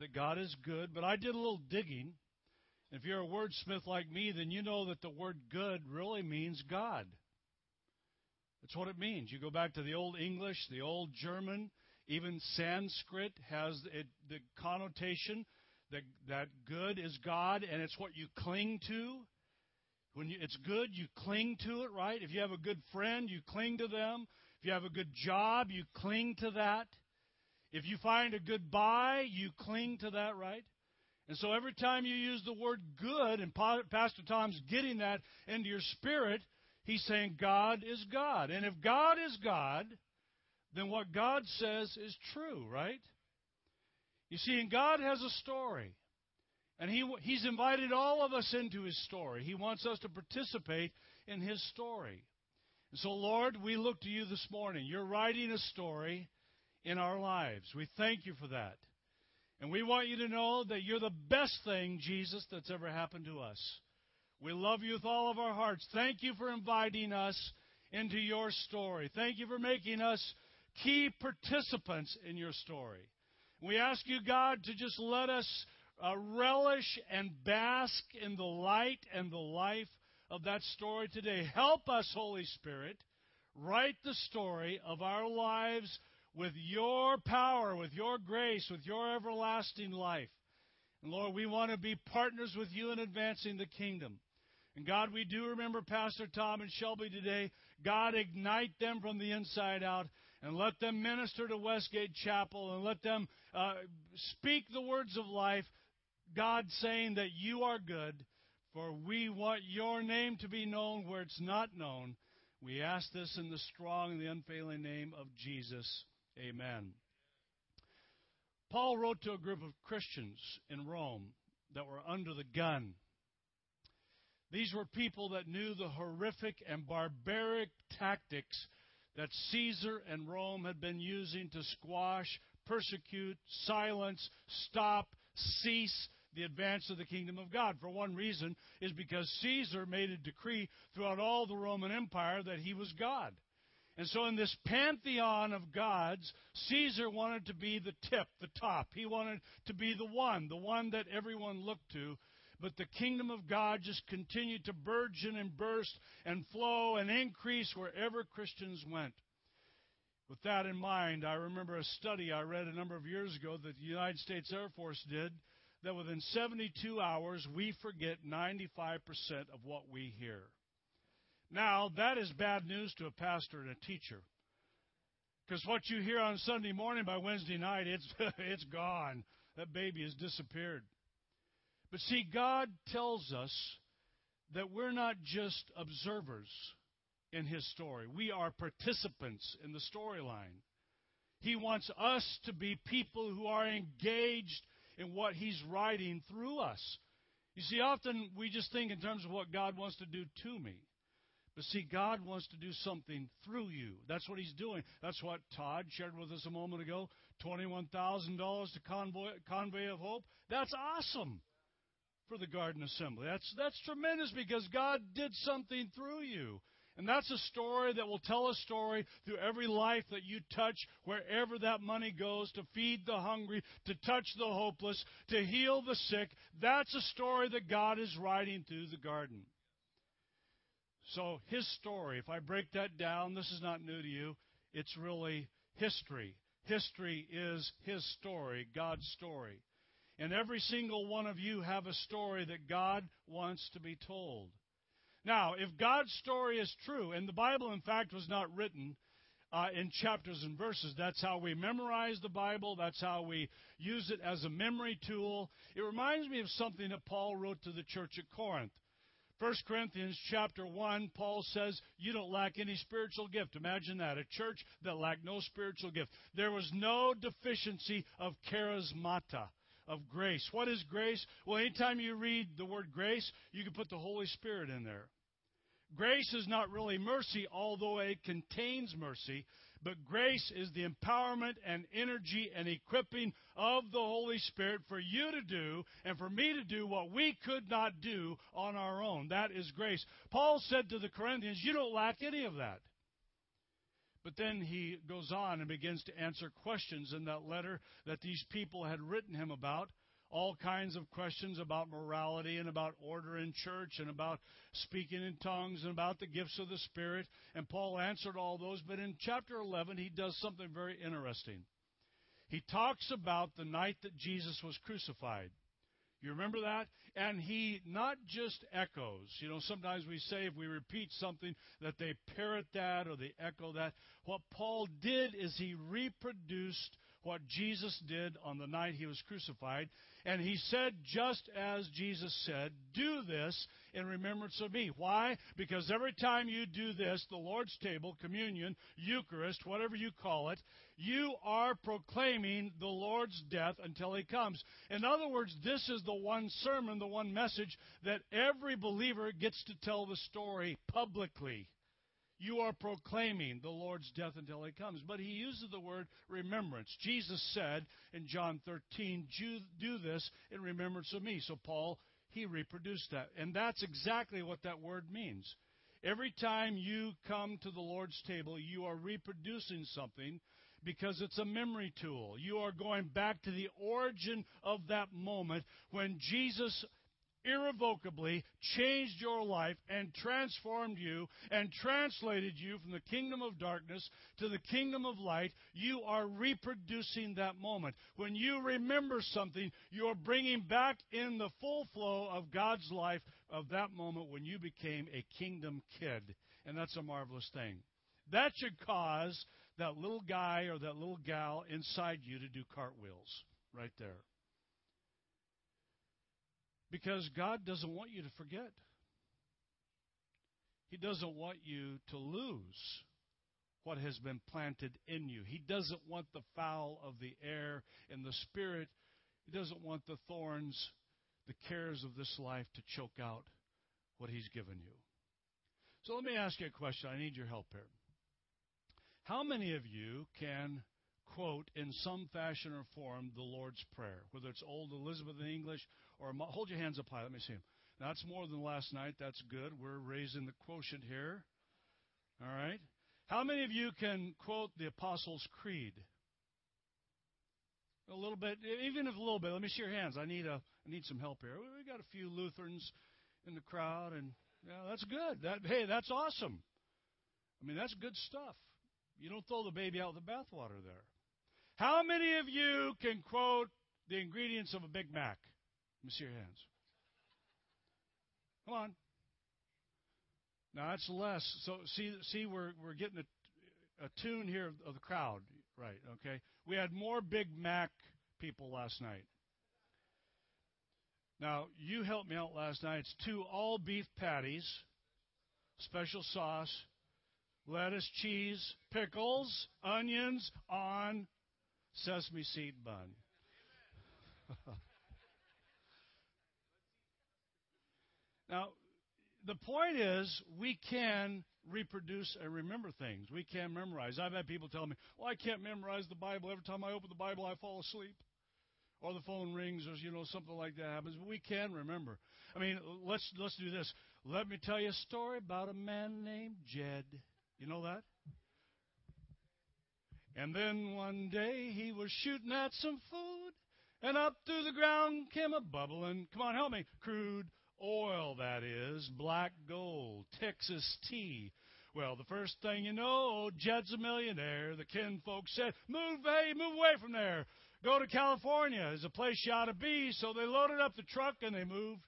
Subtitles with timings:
[0.00, 2.12] that God is good, but I did a little digging.
[2.92, 6.62] If you're a wordsmith like me, then you know that the word good really means
[6.68, 7.06] God.
[8.62, 9.30] That's what it means.
[9.30, 11.70] You go back to the Old English, the Old German,
[12.08, 15.44] even Sanskrit has it, the connotation
[15.90, 19.18] that, that good is God and it's what you cling to.
[20.14, 22.22] When you, it's good, you cling to it, right?
[22.22, 24.26] If you have a good friend, you cling to them.
[24.60, 26.86] If you have a good job, you cling to that.
[27.72, 30.64] If you find a good buy, you cling to that, right?
[31.28, 35.68] And so every time you use the word good, and Pastor Tom's getting that into
[35.68, 36.40] your spirit,
[36.84, 38.50] he's saying God is God.
[38.50, 39.86] And if God is God,
[40.74, 43.00] then what God says is true, right?
[44.30, 45.94] You see, and God has a story.
[46.78, 49.42] And he, He's invited all of us into His story.
[49.42, 50.92] He wants us to participate
[51.26, 52.22] in His story.
[52.92, 54.84] And so, Lord, we look to you this morning.
[54.86, 56.28] You're writing a story
[56.86, 57.66] in our lives.
[57.74, 58.76] We thank you for that.
[59.60, 63.24] And we want you to know that you're the best thing, Jesus, that's ever happened
[63.24, 63.58] to us.
[64.40, 65.86] We love you with all of our hearts.
[65.92, 67.36] Thank you for inviting us
[67.90, 69.10] into your story.
[69.14, 70.22] Thank you for making us
[70.84, 73.08] key participants in your story.
[73.60, 75.66] We ask you, God, to just let us
[76.04, 79.88] uh, relish and bask in the light and the life
[80.30, 81.48] of that story today.
[81.54, 82.98] Help us, Holy Spirit,
[83.56, 85.98] write the story of our lives
[86.36, 90.28] with your power, with your grace, with your everlasting life.
[91.02, 94.18] And Lord, we want to be partners with you in advancing the kingdom.
[94.76, 97.50] And God, we do remember Pastor Tom and Shelby today.
[97.84, 100.06] God, ignite them from the inside out
[100.42, 103.74] and let them minister to Westgate Chapel and let them uh,
[104.14, 105.64] speak the words of life.
[106.36, 108.14] God saying that you are good,
[108.74, 112.16] for we want your name to be known where it's not known.
[112.60, 116.04] We ask this in the strong and the unfailing name of Jesus.
[116.38, 116.92] Amen.
[118.70, 121.28] Paul wrote to a group of Christians in Rome
[121.74, 122.94] that were under the gun.
[124.50, 128.66] These were people that knew the horrific and barbaric tactics
[129.16, 132.28] that Caesar and Rome had been using to squash,
[132.66, 134.28] persecute, silence,
[134.68, 137.76] stop, cease the advance of the kingdom of God.
[137.80, 142.58] For one reason is because Caesar made a decree throughout all the Roman Empire that
[142.58, 143.32] he was God.
[143.98, 146.30] And so, in this pantheon of gods,
[146.68, 148.88] Caesar wanted to be the tip, the top.
[148.94, 152.18] He wanted to be the one, the one that everyone looked to.
[152.60, 157.72] But the kingdom of God just continued to burgeon and burst and flow and increase
[157.74, 159.14] wherever Christians went.
[160.28, 163.56] With that in mind, I remember a study I read a number of years ago
[163.62, 165.32] that the United States Air Force did
[165.84, 168.98] that within 72 hours we forget 95%
[169.52, 170.40] of what we hear.
[171.50, 174.20] Now, that is bad news to a pastor and a teacher.
[175.46, 178.06] Because what you hear on Sunday morning by Wednesday night, it's,
[178.38, 179.22] it's gone.
[179.56, 180.82] That baby has disappeared.
[181.90, 183.54] But see, God tells us
[184.54, 186.48] that we're not just observers
[187.32, 190.62] in His story, we are participants in the storyline.
[191.40, 194.62] He wants us to be people who are engaged
[194.96, 196.98] in what He's writing through us.
[197.54, 200.58] You see, often we just think in terms of what God wants to do to
[200.58, 200.76] me.
[201.56, 203.94] But see, God wants to do something through you.
[204.06, 204.82] That's what He's doing.
[205.02, 207.08] That's what Todd shared with us a moment ago
[207.44, 210.24] $21,000 to Convoy, Convoy of Hope.
[210.50, 211.40] That's awesome
[212.28, 213.26] for the Garden Assembly.
[213.26, 216.60] That's, that's tremendous because God did something through you.
[216.98, 220.76] And that's a story that will tell a story through every life that you touch,
[221.04, 225.94] wherever that money goes, to feed the hungry, to touch the hopeless, to heal the
[225.94, 226.30] sick.
[226.60, 229.42] That's a story that God is writing through the garden.
[231.10, 234.36] So, his story, if I break that down, this is not new to you.
[234.72, 236.34] It's really history.
[236.64, 239.60] History is his story, God's story.
[240.18, 244.48] And every single one of you have a story that God wants to be told.
[245.24, 248.96] Now, if God's story is true, and the Bible, in fact, was not written
[249.52, 254.10] uh, in chapters and verses, that's how we memorize the Bible, that's how we use
[254.10, 255.50] it as a memory tool.
[255.74, 258.72] It reminds me of something that Paul wrote to the church at Corinth.
[259.38, 263.54] 1 Corinthians chapter 1, Paul says, You don't lack any spiritual gift.
[263.54, 264.16] Imagine that.
[264.16, 266.10] A church that lacked no spiritual gift.
[266.34, 269.48] There was no deficiency of charismata,
[269.86, 270.46] of grace.
[270.52, 271.24] What is grace?
[271.44, 275.08] Well, anytime you read the word grace, you can put the Holy Spirit in there.
[275.94, 279.44] Grace is not really mercy, although it contains mercy,
[279.86, 285.30] but grace is the empowerment and energy and equipping of the Holy Spirit for you
[285.30, 289.28] to do and for me to do what we could not do on our own.
[289.28, 290.04] That is grace.
[290.32, 292.80] Paul said to the Corinthians, You don't lack any of that.
[294.24, 298.44] But then he goes on and begins to answer questions in that letter that these
[298.50, 299.88] people had written him about.
[300.30, 304.40] All kinds of questions about morality and about order in church and about
[304.72, 307.26] speaking in tongues and about the gifts of the Spirit.
[307.54, 308.82] And Paul answered all those.
[308.86, 311.62] But in chapter 11, he does something very interesting.
[312.48, 315.50] He talks about the night that Jesus was crucified.
[316.22, 316.86] You remember that?
[317.14, 319.28] And he not just echoes.
[319.40, 323.32] You know, sometimes we say if we repeat something that they parrot that or they
[323.38, 323.92] echo that.
[324.24, 326.96] What Paul did is he reproduced
[327.26, 329.88] what Jesus did on the night he was crucified.
[330.24, 334.90] And he said, just as Jesus said, do this in remembrance of me.
[334.96, 335.36] Why?
[335.56, 340.58] Because every time you do this, the Lord's table, communion, Eucharist, whatever you call it,
[340.96, 344.62] you are proclaiming the Lord's death until he comes.
[344.90, 349.62] In other words, this is the one sermon, the one message that every believer gets
[349.64, 351.66] to tell the story publicly.
[352.38, 355.00] You are proclaiming the Lord's death until he comes.
[355.06, 356.94] But he uses the word remembrance.
[357.00, 359.26] Jesus said in John 13,
[359.80, 361.40] Do this in remembrance of me.
[361.40, 361.98] So Paul,
[362.30, 363.28] he reproduced that.
[363.38, 365.54] And that's exactly what that word means.
[366.04, 370.40] Every time you come to the Lord's table, you are reproducing something
[370.84, 372.36] because it's a memory tool.
[372.38, 376.84] You are going back to the origin of that moment when Jesus
[377.46, 378.44] irrevocably
[378.76, 384.08] changed your life and transformed you and translated you from the kingdom of darkness
[384.38, 387.94] to the kingdom of light, you are reproducing that moment.
[388.16, 393.68] When you remember something, you're bringing back in the full flow of God's life of
[393.70, 396.34] that moment when you became a kingdom kid.
[396.66, 397.76] And that's a marvelous thing.
[398.32, 399.46] That should cause
[399.78, 403.44] that little guy or that little gal inside you to do cartwheels
[403.74, 404.18] right there.
[406.90, 408.70] Because God doesn't want you to forget.
[410.88, 413.02] He doesn't want you to lose
[413.84, 415.42] what has been planted in you.
[415.46, 418.88] He doesn't want the fowl of the air and the spirit.
[419.46, 420.90] He doesn't want the thorns,
[421.46, 423.44] the cares of this life to choke out
[424.18, 424.92] what He's given you.
[426.04, 427.10] So let me ask you a question.
[427.12, 427.88] I need your help here.
[429.24, 430.82] How many of you can
[431.34, 435.86] quote in some fashion or form the Lord's Prayer, whether it's Old Elizabethan English
[436.18, 437.22] or hold your hands up high.
[437.22, 437.62] Let me see them.
[438.00, 439.14] That's more than last night.
[439.18, 439.72] That's good.
[439.80, 441.44] We're raising the quotient here.
[442.42, 442.80] All right.
[443.28, 445.94] How many of you can quote the Apostles' Creed?
[448.10, 449.50] A little bit, even if a little bit.
[449.50, 450.16] Let me see your hands.
[450.16, 451.56] I need a, I need some help here.
[451.58, 452.92] We got a few Lutherans
[453.48, 454.30] in the crowd, and
[454.64, 455.42] yeah, that's good.
[455.42, 456.60] That hey, that's awesome.
[457.62, 458.54] I mean, that's good stuff.
[459.18, 461.02] You don't throw the baby out with the bathwater there.
[461.76, 463.68] How many of you can quote
[464.08, 465.38] the ingredients of a Big Mac?
[466.06, 466.58] Let me see your hands.
[468.64, 468.94] Come on.
[470.72, 471.42] Now that's less.
[471.64, 475.40] So see, see, we're we're getting a, a tune here of, of the crowd,
[475.76, 475.96] right?
[476.14, 476.40] Okay.
[476.64, 477.90] We had more Big Mac
[478.40, 479.24] people last night.
[481.40, 482.98] Now you helped me out last night.
[483.00, 484.64] It's two all beef patties,
[485.78, 486.72] special sauce,
[487.66, 491.26] lettuce, cheese, pickles, onions on
[491.94, 493.10] sesame seed bun.
[498.50, 498.68] now,
[499.46, 503.28] the point is, we can reproduce and remember things.
[503.32, 504.18] We can memorize.
[504.18, 506.50] I've had people tell me, "Well, I can't memorize the Bible.
[506.50, 508.14] Every time I open the Bible, I fall asleep."
[509.00, 511.16] Or the phone rings, or you know something like that happens.
[511.16, 512.18] But we can remember.
[512.54, 513.92] I mean, let's let's do this.
[514.24, 517.04] Let me tell you a story about a man named Jed.
[517.58, 518.02] You know that?
[520.34, 523.52] And then one day he was shooting at some food,
[524.02, 527.46] and up through the ground came a bubbling, come on, help me, crude
[527.82, 531.52] oil, that is, black gold, Texas tea.
[531.94, 534.76] Well, the first thing you know, Jed's a millionaire.
[534.76, 537.46] The kinfolk said, Move, hey, move away from there.
[537.82, 538.80] Go to California.
[538.80, 540.10] There's a place you ought to be.
[540.12, 542.00] So they loaded up the truck and they moved.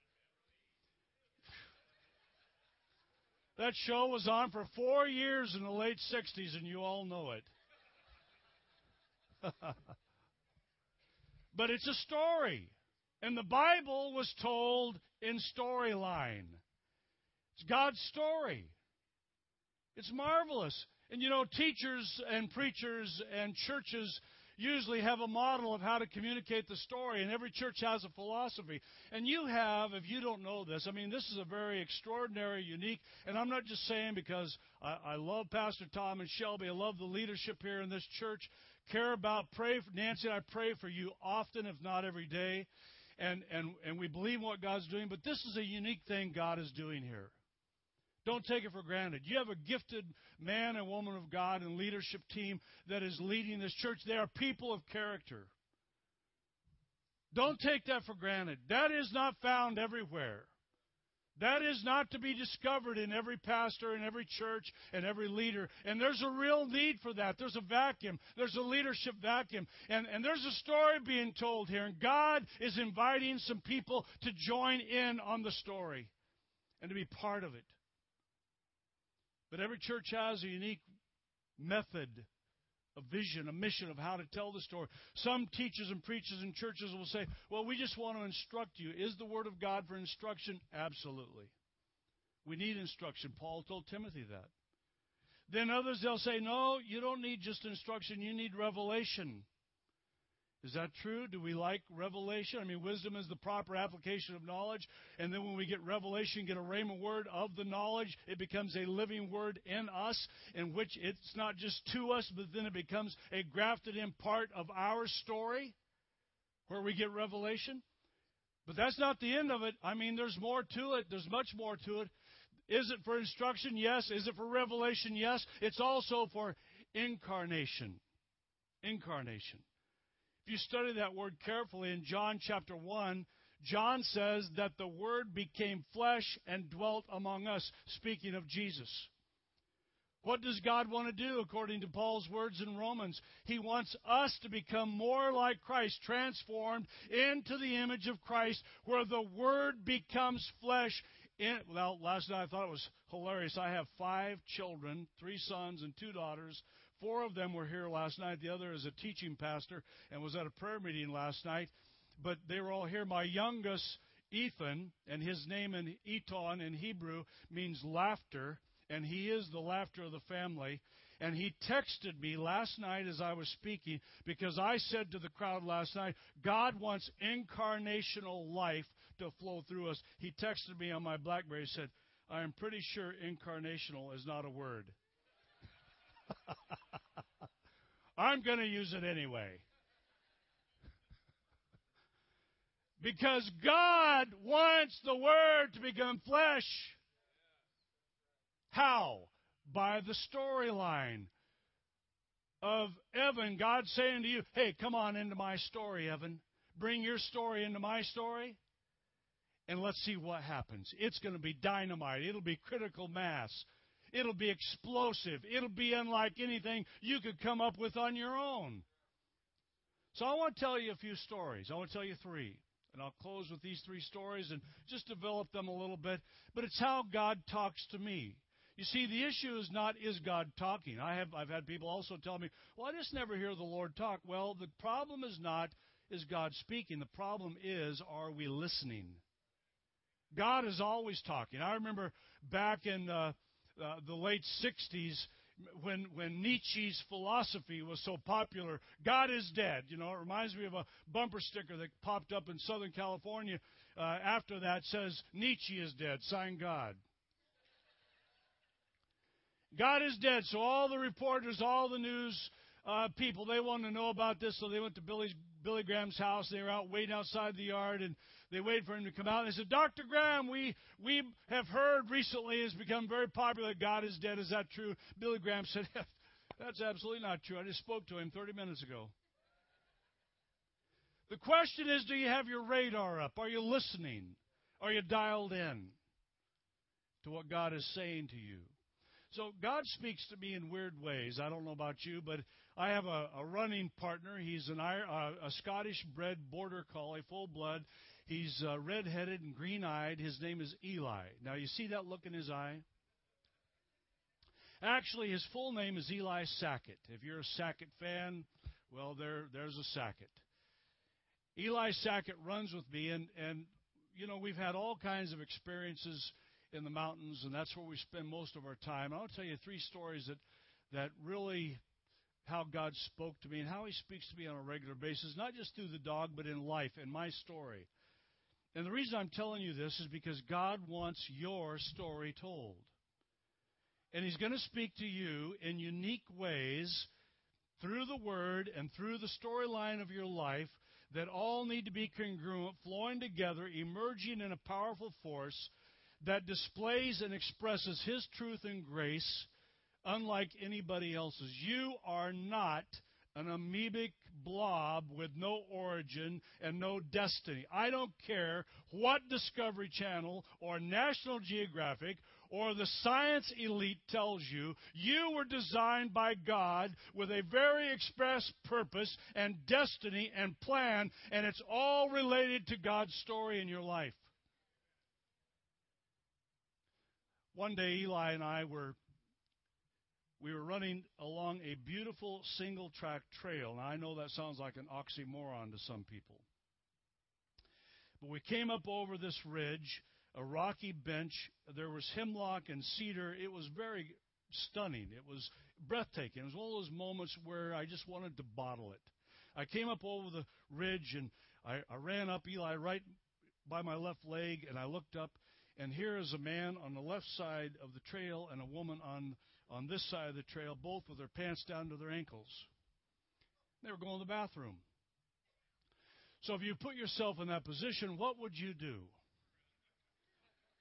[3.58, 7.32] That show was on for four years in the late 60s, and you all know
[7.32, 7.42] it.
[11.56, 12.68] but it's a story.
[13.22, 16.46] And the Bible was told in storyline.
[17.56, 18.64] It's God's story.
[19.96, 20.86] It's marvelous.
[21.10, 24.20] And you know, teachers and preachers and churches
[24.58, 28.08] usually have a model of how to communicate the story, and every church has a
[28.10, 28.80] philosophy.
[29.12, 32.62] And you have, if you don't know this, I mean, this is a very extraordinary,
[32.62, 36.72] unique, and I'm not just saying because I, I love Pastor Tom and Shelby, I
[36.72, 38.40] love the leadership here in this church,
[38.90, 42.66] care about, pray for Nancy I pray for you often, if not every day.
[43.18, 46.58] And, and, and we believe what God's doing, but this is a unique thing God
[46.58, 47.30] is doing here.
[48.24, 49.22] Don't take it for granted.
[49.24, 50.04] You have a gifted
[50.38, 53.98] man and woman of God and leadership team that is leading this church.
[54.06, 55.46] They are people of character.
[57.34, 58.58] Don't take that for granted.
[58.68, 60.44] That is not found everywhere.
[61.40, 65.68] That is not to be discovered in every pastor, in every church, and every leader.
[65.84, 67.36] And there's a real need for that.
[67.38, 68.18] There's a vacuum.
[68.36, 69.66] There's a leadership vacuum.
[69.88, 71.84] And, and there's a story being told here.
[71.84, 76.08] And God is inviting some people to join in on the story
[76.82, 77.64] and to be part of it.
[79.50, 80.80] But every church has a unique
[81.58, 82.08] method,
[82.96, 84.88] a vision, a mission of how to tell the story.
[85.14, 88.90] Some teachers and preachers and churches will say, well, we just want to instruct you.
[88.96, 90.60] Is the Word of God for instruction?
[90.74, 91.44] Absolutely.
[92.46, 93.32] We need instruction.
[93.38, 94.48] Paul told Timothy that.
[95.50, 99.44] Then others, they'll say, no, you don't need just instruction, you need revelation.
[100.64, 101.28] Is that true?
[101.28, 102.58] Do we like revelation?
[102.60, 104.86] I mean, wisdom is the proper application of knowledge.
[105.18, 108.76] And then when we get revelation, get a rhema word of the knowledge, it becomes
[108.76, 112.72] a living word in us, in which it's not just to us, but then it
[112.72, 115.74] becomes a grafted in part of our story
[116.66, 117.80] where we get revelation.
[118.66, 119.74] But that's not the end of it.
[119.82, 121.06] I mean, there's more to it.
[121.08, 122.08] There's much more to it.
[122.68, 123.76] Is it for instruction?
[123.76, 124.10] Yes.
[124.10, 125.14] Is it for revelation?
[125.14, 125.42] Yes.
[125.62, 126.56] It's also for
[126.94, 127.94] incarnation.
[128.82, 129.60] Incarnation.
[130.48, 133.26] If you study that word carefully in John chapter 1,
[133.64, 138.90] John says that the Word became flesh and dwelt among us, speaking of Jesus.
[140.22, 143.20] What does God want to do according to Paul's words in Romans?
[143.44, 149.04] He wants us to become more like Christ, transformed into the image of Christ, where
[149.04, 151.04] the Word becomes flesh.
[151.38, 153.58] In, well, last night I thought it was hilarious.
[153.60, 156.62] I have five children, three sons and two daughters.
[157.00, 158.40] Four of them were here last night.
[158.40, 161.68] The other is a teaching pastor and was at a prayer meeting last night.
[162.22, 163.04] But they were all here.
[163.04, 163.98] My youngest,
[164.32, 168.58] Ethan, and his name in Eton in Hebrew means laughter,
[168.90, 170.80] and he is the laughter of the family.
[171.20, 175.28] And he texted me last night as I was speaking because I said to the
[175.28, 176.14] crowd last night,
[176.44, 178.86] God wants incarnational life
[179.18, 180.00] to flow through us.
[180.18, 181.88] He texted me on my Blackberry, said,
[182.30, 184.86] I am pretty sure incarnational is not a word.
[188.18, 189.48] I'm going to use it anyway.
[193.00, 196.66] Because God wants the Word to become flesh.
[198.70, 199.20] How?
[199.72, 201.26] By the storyline
[202.60, 206.40] of Evan, God saying to you, hey, come on into my story, Evan.
[206.76, 208.56] Bring your story into my story,
[209.68, 210.90] and let's see what happens.
[210.98, 212.22] It's going to be dynamite.
[212.22, 213.52] It'll be critical mass.
[214.12, 215.40] It'll be explosive.
[215.50, 218.82] It'll be unlike anything you could come up with on your own.
[220.14, 221.70] So I want to tell you a few stories.
[221.70, 222.56] I want to tell you three.
[222.92, 226.20] And I'll close with these three stories and just develop them a little bit.
[226.54, 228.36] But it's how God talks to me.
[228.76, 231.00] You see, the issue is not is God talking.
[231.00, 233.96] I have I've had people also tell me, "Well, I just never hear the Lord
[233.96, 235.70] talk." Well, the problem is not
[236.10, 237.00] is God speaking.
[237.00, 239.16] The problem is are we listening?
[240.36, 241.60] God is always talking.
[241.60, 242.12] I remember
[242.50, 243.32] back in uh,
[243.82, 245.16] uh, the late 60s
[245.82, 248.80] when when Nietzsche's philosophy was so popular.
[249.04, 249.84] God is dead.
[249.88, 253.58] You know, it reminds me of a bumper sticker that popped up in Southern California
[253.96, 256.18] uh, after that says Nietzsche is dead.
[256.22, 256.94] Sign God.
[259.76, 260.44] God is dead.
[260.44, 262.50] So all the reporters, all the news
[262.86, 264.58] uh, people, they wanted to know about this.
[264.58, 266.48] So they went to Billy's, Billy Graham's house.
[266.50, 268.16] They were out waiting outside the yard, and
[268.50, 269.44] they waited for him to come out.
[269.44, 270.02] And they said, Dr.
[270.08, 274.38] Graham, we, we have heard recently has become very popular God is dead.
[274.38, 274.94] Is that true?
[275.18, 275.88] Billy Graham said,
[276.58, 277.58] That's absolutely not true.
[277.58, 279.08] I just spoke to him 30 minutes ago.
[281.30, 283.32] The question is do you have your radar up?
[283.38, 284.34] Are you listening?
[284.80, 285.88] Are you dialed in
[287.24, 288.58] to what God is saying to you?
[289.32, 291.38] So God speaks to me in weird ways.
[291.42, 292.40] I don't know about you, but
[292.78, 294.38] I have a, a running partner.
[294.38, 297.84] He's an uh, a Scottish bred border collie, full blood.
[298.28, 300.20] He's uh, red-headed and green-eyed.
[300.20, 301.24] His name is Eli.
[301.42, 302.76] Now you see that look in his eye.
[304.82, 306.98] Actually, his full name is Eli Sackett.
[307.08, 308.44] If you're a Sackett fan,
[308.92, 310.28] well, there there's a Sackett.
[311.58, 313.64] Eli Sackett runs with me, and and
[314.14, 316.32] you know we've had all kinds of experiences
[316.74, 319.14] in the mountains, and that's where we spend most of our time.
[319.14, 320.38] I'll tell you three stories that
[320.92, 321.78] that really
[322.44, 325.34] how God spoke to me and how He speaks to me on a regular basis,
[325.34, 327.86] not just through the dog, but in life, in my story.
[328.74, 332.76] And the reason I'm telling you this is because God wants your story told.
[334.14, 337.06] And He's going to speak to you in unique ways
[337.80, 340.68] through the Word and through the storyline of your life
[341.14, 345.70] that all need to be congruent, flowing together, emerging in a powerful force
[346.26, 349.46] that displays and expresses His truth and grace
[350.04, 351.52] unlike anybody else's.
[351.66, 352.84] You are not
[353.36, 354.12] an amoebic
[354.44, 357.64] blob with no origin and no destiny.
[357.72, 362.16] I don't care what Discovery Channel or National Geographic
[362.50, 368.50] or the science elite tells you, you were designed by God with a very express
[368.64, 374.14] purpose and destiny and plan, and it's all related to God's story in your life.
[377.54, 378.94] One day, Eli and I were
[380.40, 383.74] we were running along a beautiful single track trail.
[383.76, 386.36] Now, I know that sounds like an oxymoron to some people.
[388.20, 390.02] But we came up over this ridge,
[390.36, 391.32] a rocky bench.
[391.76, 393.34] There was hemlock and cedar.
[393.34, 394.14] It was very
[394.50, 395.08] stunning.
[395.16, 395.48] It was
[395.88, 396.42] breathtaking.
[396.42, 399.00] It was one of those moments where I just wanted to bottle it.
[399.56, 401.30] I came up over the ridge and
[401.66, 403.02] I, I ran up Eli right
[403.68, 405.30] by my left leg, and I looked up,
[405.78, 408.98] and here is a man on the left side of the trail and a woman
[409.04, 409.36] on
[409.70, 412.48] on this side of the trail, both with their pants down to their ankles.
[413.82, 414.76] They were going to the bathroom.
[416.42, 418.96] So if you put yourself in that position, what would you do?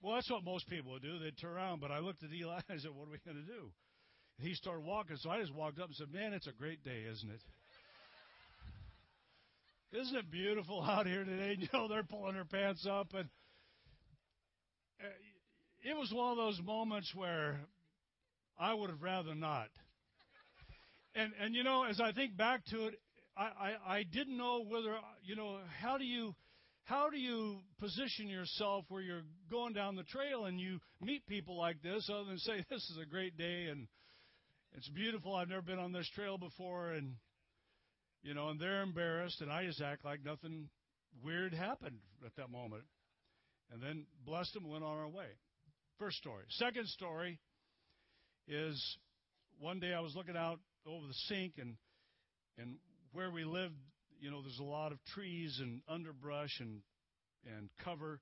[0.02, 1.18] Well, that's what most people would do.
[1.20, 1.82] They'd turn around.
[1.82, 3.72] But I looked at Eli and I said, What are we going to do?
[4.38, 5.18] And he started walking.
[5.18, 7.42] So I just walked up and said, Man, it's a great day, isn't it?
[10.00, 11.58] Isn't it beautiful out here today?
[11.60, 13.14] You know, they're pulling their pants up.
[13.14, 13.30] And
[15.02, 15.08] uh,
[15.84, 17.62] it was one of those moments where
[18.60, 19.70] I would have rather not.
[21.16, 22.96] And and you know, as I think back to it,
[23.36, 26.36] I, I, I didn't know whether you know how do you
[26.84, 31.58] how do you position yourself where you're going down the trail and you meet people
[31.58, 33.88] like this other than say this is a great day and
[34.74, 35.36] it's beautiful.
[35.36, 37.16] I've never been on this trail before and
[38.24, 40.70] you know and they're embarrassed and i just act like nothing
[41.24, 42.84] weird happened at that moment.
[43.72, 45.28] And then blessed them went on our way.
[46.00, 46.44] First story.
[46.52, 47.40] Second story
[48.48, 48.98] is
[49.60, 51.76] one day I was looking out over the sink and
[52.58, 52.78] and
[53.12, 53.76] where we lived,
[54.20, 56.82] you know, there's a lot of trees and underbrush and
[57.46, 58.20] and cover.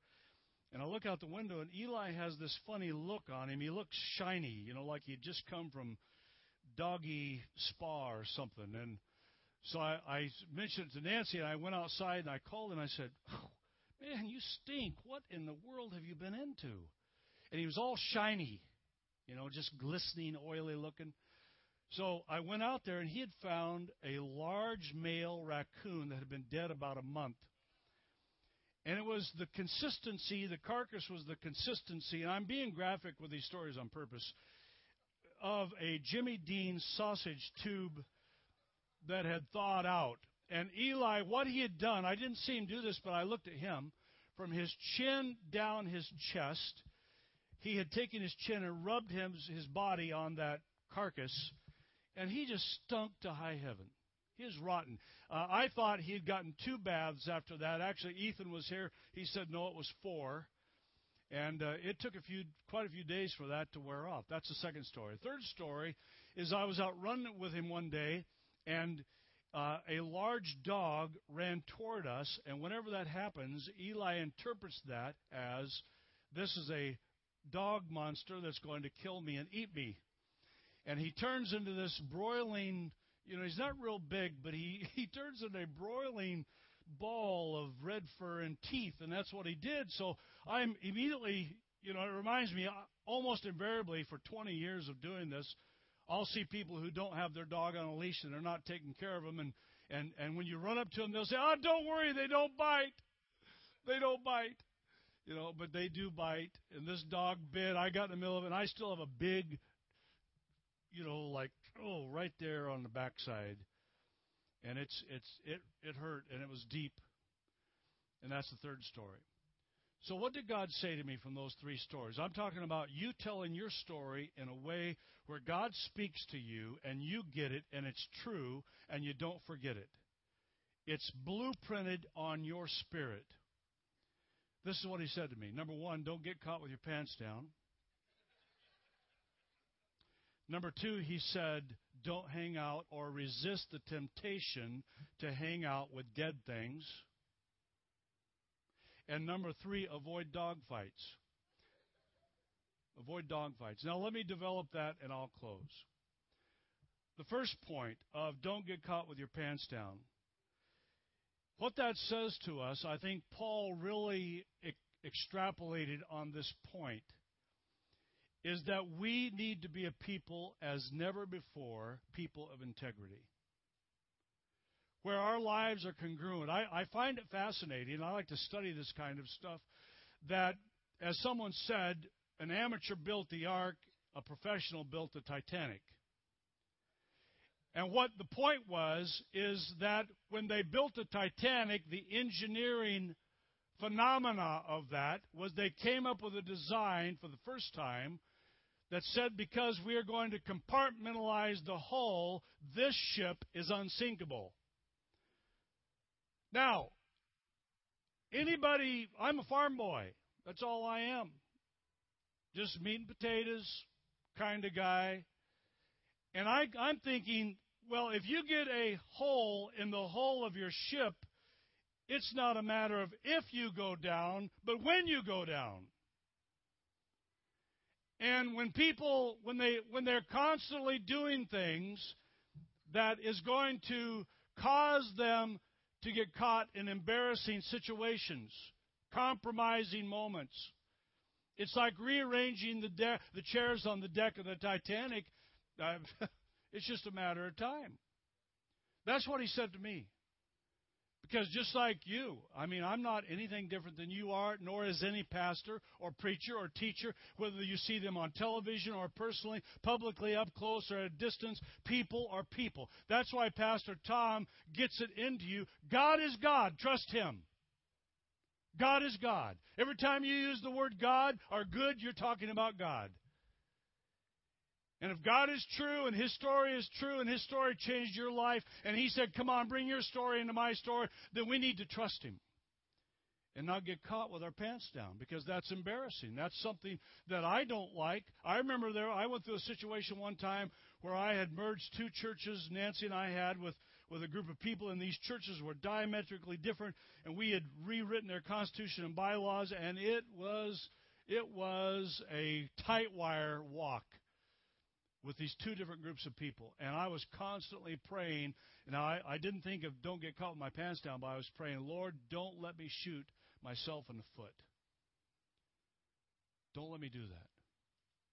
[0.73, 3.61] And I look out the window and Eli has this funny look on him.
[3.61, 5.97] He looks shiny, you know, like he'd just come from
[6.77, 8.73] doggy spa or something.
[8.81, 8.97] And
[9.63, 12.81] so I, I mentioned it to Nancy and I went outside and I called and
[12.81, 13.49] I said, oh,
[14.01, 14.95] Man, you stink.
[15.03, 16.73] What in the world have you been into?
[17.51, 18.61] And he was all shiny
[19.27, 21.13] you know, just glistening, oily looking.
[21.91, 26.29] So I went out there, and he had found a large male raccoon that had
[26.29, 27.37] been dead about a month.
[28.85, 33.31] And it was the consistency, the carcass was the consistency, and I'm being graphic with
[33.31, 34.33] these stories on purpose,
[35.41, 38.03] of a Jimmy Dean sausage tube
[39.07, 40.17] that had thawed out.
[40.49, 43.47] And Eli, what he had done, I didn't see him do this, but I looked
[43.47, 43.91] at him
[44.37, 46.81] from his chin down his chest
[47.65, 50.59] he had taken his chin and rubbed him, his body on that
[50.93, 51.51] carcass,
[52.15, 53.87] and he just stunk to high heaven.
[54.37, 54.99] He was rotten.
[55.31, 57.81] Uh, I thought he had gotten two baths after that.
[57.81, 58.91] Actually, Ethan was here.
[59.13, 60.45] He said no, it was four,
[61.31, 64.25] and uh, it took a few, quite a few days for that to wear off.
[64.29, 65.15] That's the second story.
[65.23, 65.95] Third story
[66.35, 68.25] is I was out running with him one day,
[68.67, 69.03] and
[69.55, 75.81] uh, a large dog ran toward us, and whenever that happens, Eli interprets that as
[76.35, 76.95] this is a
[77.51, 79.97] dog monster that's going to kill me and eat me.
[80.85, 82.91] And he turns into this broiling,
[83.25, 86.45] you know, he's not real big, but he, he turns into a broiling
[86.99, 89.87] ball of red fur and teeth, and that's what he did.
[89.91, 90.15] So
[90.47, 92.71] I'm immediately, you know, it reminds me uh,
[93.05, 95.55] almost invariably for 20 years of doing this,
[96.09, 98.93] I'll see people who don't have their dog on a leash and they're not taking
[98.99, 99.53] care of them, and
[99.89, 102.55] and and when you run up to them, they'll say, "Oh, don't worry, they don't
[102.57, 102.93] bite.
[103.87, 104.57] They don't bite."
[105.25, 106.51] You know, but they do bite.
[106.75, 107.75] And this dog bit.
[107.75, 109.59] I got in the middle of it, and I still have a big,
[110.91, 111.51] you know, like
[111.83, 113.57] oh, right there on the backside,
[114.63, 116.93] and it's it's it it hurt and it was deep.
[118.23, 119.19] And that's the third story.
[120.05, 122.17] So, what did God say to me from those three stories?
[122.19, 126.77] I'm talking about you telling your story in a way where God speaks to you
[126.83, 129.89] and you get it and it's true and you don't forget it.
[130.85, 133.25] It's blueprinted on your spirit.
[134.65, 135.51] This is what he said to me.
[135.53, 137.45] Number one, don't get caught with your pants down.
[140.49, 141.63] Number two, he said,
[142.03, 144.83] don't hang out or resist the temptation
[145.19, 146.83] to hang out with dead things.
[149.07, 151.15] And number three, avoid dog fights.
[152.99, 153.83] Avoid dog fights.
[153.85, 155.59] Now, let me develop that and I'll close.
[157.17, 159.99] The first point of don't get caught with your pants down
[161.57, 164.45] what that says to us, I think Paul really
[165.05, 167.03] extrapolated on this point
[168.43, 173.23] is that we need to be a people as never before, people of integrity.
[175.01, 176.49] Where our lives are congruent.
[176.49, 179.61] I, I find it fascinating, I like to study this kind of stuff,
[180.29, 180.55] that,
[181.01, 181.97] as someone said,
[182.39, 183.75] an amateur built the ark,
[184.15, 185.81] a professional built the Titanic.
[187.75, 193.13] And what the point was is that when they built the Titanic, the engineering
[193.81, 198.19] phenomena of that was they came up with a design for the first time
[198.91, 202.43] that said because we are going to compartmentalize the hull,
[202.75, 204.53] this ship is unsinkable.
[206.53, 206.89] Now,
[208.33, 210.13] anybody, I'm a farm boy.
[210.45, 211.31] That's all I am.
[212.55, 213.69] Just meat and potatoes
[214.37, 215.25] kind of guy.
[216.33, 217.57] And I, I'm thinking,
[217.89, 221.13] well, if you get a hole in the hull of your ship,
[222.07, 225.87] it's not a matter of if you go down, but when you go down.
[228.19, 232.15] And when people when they when they're constantly doing things
[232.93, 234.25] that is going to
[234.59, 235.59] cause them
[236.03, 238.51] to get caught in embarrassing situations,
[239.13, 240.55] compromising moments.
[241.57, 245.25] It's like rearranging the de- the chairs on the deck of the Titanic.
[246.75, 247.93] It's just a matter of time.
[249.05, 250.07] That's what he said to me.
[251.21, 255.01] Because just like you, I mean, I'm not anything different than you are, nor is
[255.01, 260.35] any pastor or preacher or teacher, whether you see them on television or personally, publicly,
[260.35, 261.59] up close or at a distance.
[261.85, 262.89] People are people.
[263.07, 265.65] That's why Pastor Tom gets it into you.
[265.89, 266.73] God is God.
[266.77, 267.41] Trust Him.
[268.77, 269.55] God is God.
[269.79, 273.09] Every time you use the word God or good, you're talking about God.
[275.05, 278.31] And if God is true and His story is true and His story changed your
[278.31, 281.77] life, and He said, Come on, bring your story into my story, then we need
[281.77, 282.39] to trust Him
[283.55, 286.33] and not get caught with our pants down because that's embarrassing.
[286.35, 286.97] That's something
[287.29, 288.23] that I don't like.
[288.43, 292.07] I remember there, I went through a situation one time where I had merged two
[292.11, 293.75] churches, Nancy and I had, with,
[294.09, 298.27] with a group of people, and these churches were diametrically different, and we had rewritten
[298.27, 300.89] their constitution and bylaws, and it was,
[301.27, 304.01] it was a tight wire walk
[305.25, 306.73] with these two different groups of people.
[306.79, 308.53] And I was constantly praying.
[308.89, 311.37] Now, I, I didn't think of don't get caught with my pants down, but I
[311.37, 313.25] was praying, Lord, don't let me shoot
[313.63, 314.53] myself in the foot.
[316.75, 317.47] Don't let me do that.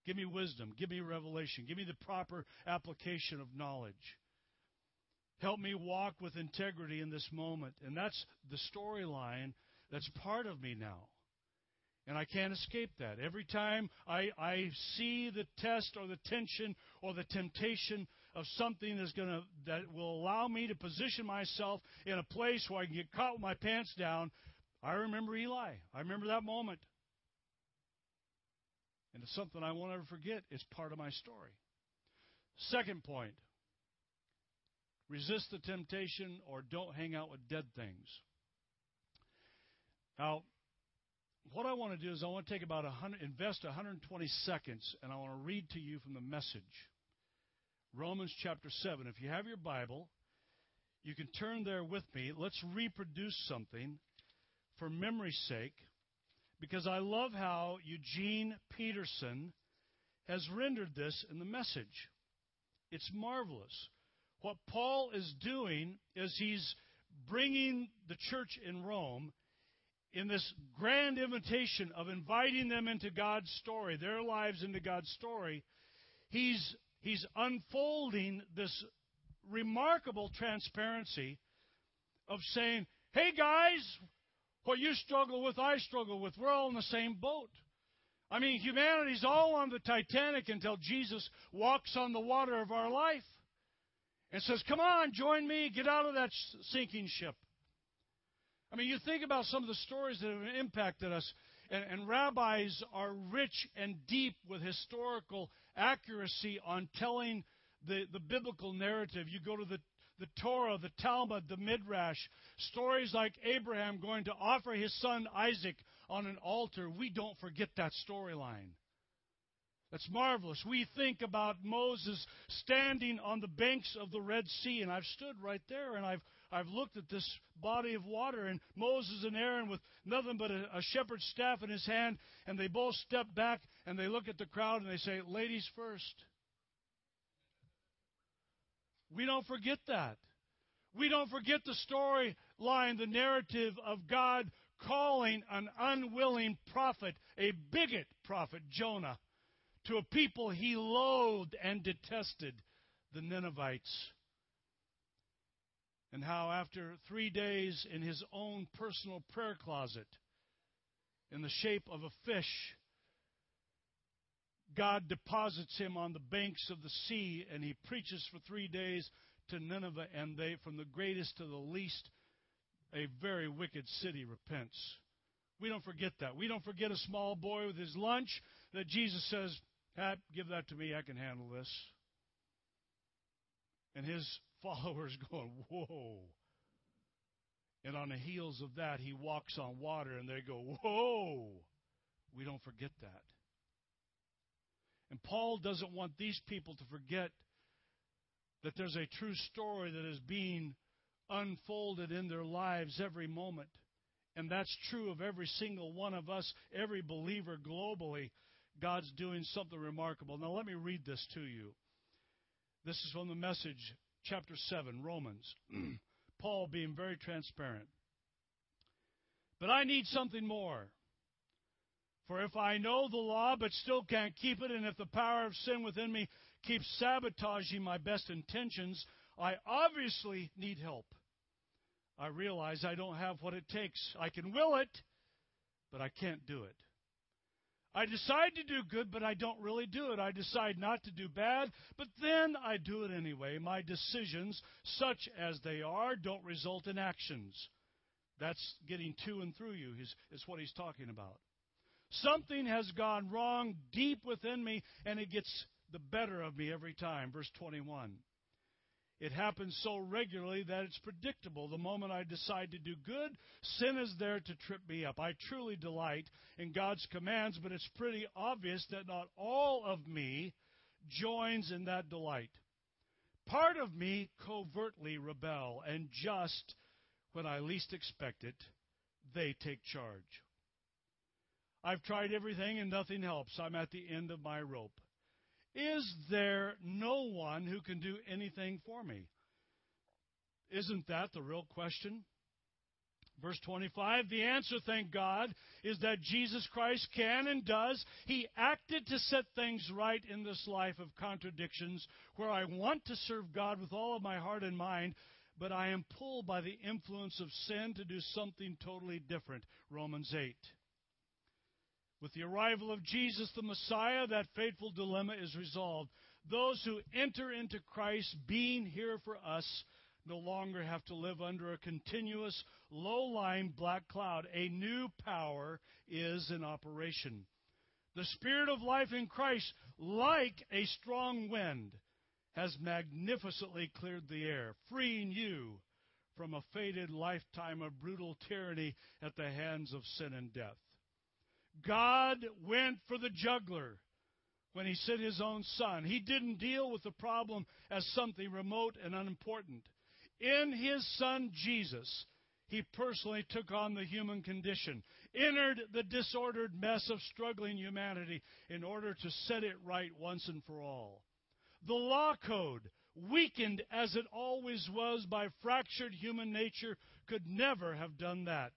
[0.07, 0.75] Give me wisdom.
[0.79, 1.65] Give me revelation.
[1.67, 3.95] Give me the proper application of knowledge.
[5.41, 7.75] Help me walk with integrity in this moment.
[7.85, 9.53] And that's the storyline
[9.91, 11.09] that's part of me now.
[12.07, 13.19] And I can't escape that.
[13.25, 18.97] Every time I, I see the test or the tension or the temptation of something
[18.97, 22.95] that's gonna, that will allow me to position myself in a place where I can
[22.97, 24.33] get caught with my pants down,
[24.83, 25.75] I remember Eli.
[25.95, 26.81] I remember that moment.
[29.15, 30.43] And it's something I won't ever forget.
[30.51, 31.51] It's part of my story.
[32.57, 33.33] Second point
[35.09, 38.09] resist the temptation or don't hang out with dead things.
[40.19, 40.43] Now,
[41.51, 44.97] what I want to do is I want to take about 100, invest 120 seconds,
[45.03, 46.63] and I want to read to you from the message.
[47.95, 49.07] Romans chapter 7.
[49.07, 50.09] If you have your Bible,
[51.05, 52.33] you can turn there with me.
[52.37, 53.99] Let's reproduce something
[54.79, 55.75] for memory's sake,
[56.61, 59.53] because I love how Eugene Peterson
[60.29, 62.09] has rendered this in the message.
[62.91, 63.89] It's marvelous.
[64.43, 66.75] What Paul is doing is he's
[67.29, 69.33] bringing the church in Rome
[70.13, 75.65] in this grand invitation of inviting them into God's story, their lives into God's story,
[76.29, 78.85] he's, he's unfolding this
[79.51, 81.39] remarkable transparency
[82.29, 83.99] of saying, hey guys,
[84.65, 86.35] what you struggle with, I struggle with.
[86.39, 87.51] We're all in the same boat.
[88.31, 92.91] I mean, humanity's all on the Titanic until Jesus walks on the water of our
[92.91, 93.25] life
[94.33, 96.31] and says, Come on, join me, get out of that
[96.71, 97.35] sinking ship.
[98.73, 101.31] I mean, you think about some of the stories that have impacted us,
[101.71, 107.45] and, and rabbis are rich and deep with historical accuracy on telling
[107.87, 109.27] the, the biblical narrative.
[109.29, 109.79] You go to the
[110.19, 112.19] the Torah, the Talmud, the Midrash,
[112.57, 115.75] stories like Abraham going to offer his son Isaac
[116.09, 116.89] on an altar.
[116.89, 118.75] We don't forget that storyline.
[119.91, 120.63] That's marvelous.
[120.69, 125.43] We think about Moses standing on the banks of the Red Sea, and I've stood
[125.43, 127.27] right there and I've I've looked at this
[127.63, 131.71] body of water, and Moses and Aaron with nothing but a, a shepherd's staff in
[131.71, 134.99] his hand, and they both step back and they look at the crowd and they
[134.99, 136.15] say, Ladies first.
[139.15, 140.17] We don't forget that.
[140.95, 144.51] We don't forget the storyline, the narrative of God
[144.87, 149.19] calling an unwilling prophet, a bigot prophet, Jonah,
[149.87, 152.55] to a people he loathed and detested,
[153.15, 154.13] the Ninevites.
[156.13, 160.07] And how, after three days in his own personal prayer closet,
[161.31, 162.75] in the shape of a fish,
[164.77, 169.11] God deposits him on the banks of the sea, and he preaches for three days
[169.49, 172.11] to Nineveh, and they, from the greatest to the least,
[172.95, 174.79] a very wicked city repents.
[175.61, 176.37] We don't forget that.
[176.37, 178.29] We don't forget a small boy with his lunch
[178.75, 179.59] that Jesus says,
[180.35, 180.95] give that to me.
[180.95, 181.71] I can handle this.
[183.95, 184.27] And his
[184.63, 186.19] followers going, Whoa.
[187.85, 191.49] And on the heels of that, he walks on water, and they go, Whoa.
[192.37, 193.23] We don't forget that.
[195.11, 197.31] And Paul doesn't want these people to forget
[198.65, 200.75] that there's a true story that is being
[201.29, 203.69] unfolded in their lives every moment.
[204.37, 208.31] And that's true of every single one of us, every believer globally.
[208.81, 210.39] God's doing something remarkable.
[210.39, 211.75] Now, let me read this to you.
[212.87, 213.95] This is from the message,
[214.25, 215.55] chapter 7, Romans.
[216.41, 217.87] Paul being very transparent.
[219.61, 220.89] But I need something more.
[222.27, 225.47] For if I know the law but still can't keep it, and if the power
[225.47, 226.29] of sin within me
[226.65, 229.05] keeps sabotaging my best intentions,
[229.39, 231.07] I obviously need help.
[232.19, 234.01] I realize I don't have what it takes.
[234.19, 234.89] I can will it,
[235.91, 236.77] but I can't do it.
[237.95, 240.19] I decide to do good, but I don't really do it.
[240.19, 243.59] I decide not to do bad, but then I do it anyway.
[243.59, 247.55] My decisions, such as they are, don't result in actions.
[248.41, 251.37] That's getting to and through you, is, is what he's talking about.
[252.11, 256.95] Something has gone wrong deep within me, and it gets the better of me every
[256.95, 257.31] time.
[257.31, 258.15] Verse 21.
[259.21, 261.69] It happens so regularly that it's predictable.
[261.69, 263.31] The moment I decide to do good,
[263.63, 265.21] sin is there to trip me up.
[265.21, 270.53] I truly delight in God's commands, but it's pretty obvious that not all of me
[271.09, 272.51] joins in that delight.
[273.47, 276.75] Part of me covertly rebel, and just
[277.33, 278.57] when I least expect it,
[279.35, 280.43] they take charge.
[281.85, 283.59] I've tried everything and nothing helps.
[283.59, 284.93] I'm at the end of my rope.
[285.75, 289.27] Is there no one who can do anything for me?
[290.71, 292.25] Isn't that the real question?
[293.41, 298.05] Verse 25, the answer, thank God, is that Jesus Christ can and does.
[298.27, 302.07] He acted to set things right in this life of contradictions
[302.37, 305.15] where I want to serve God with all of my heart and mind,
[305.59, 309.65] but I am pulled by the influence of sin to do something totally different.
[309.91, 310.55] Romans 8.
[312.23, 316.09] With the arrival of Jesus the Messiah, that fateful dilemma is resolved.
[316.49, 319.85] Those who enter into Christ, being here for us,
[320.25, 324.47] no longer have to live under a continuous, low lying black cloud.
[324.55, 327.45] A new power is in operation.
[328.15, 331.91] The Spirit of life in Christ, like a strong wind,
[332.55, 335.81] has magnificently cleared the air, freeing you
[336.37, 340.77] from a fated lifetime of brutal tyranny at the hands of sin and death.
[341.87, 343.99] God went for the juggler
[344.73, 346.05] when he sent his own son.
[346.05, 349.83] He didn't deal with the problem as something remote and unimportant.
[350.41, 352.27] In his son Jesus,
[352.69, 355.03] he personally took on the human condition,
[355.35, 360.63] entered the disordered mess of struggling humanity in order to set it right once and
[360.65, 361.23] for all.
[361.87, 366.97] The law code, weakened as it always was by fractured human nature,
[367.29, 368.73] could never have done that.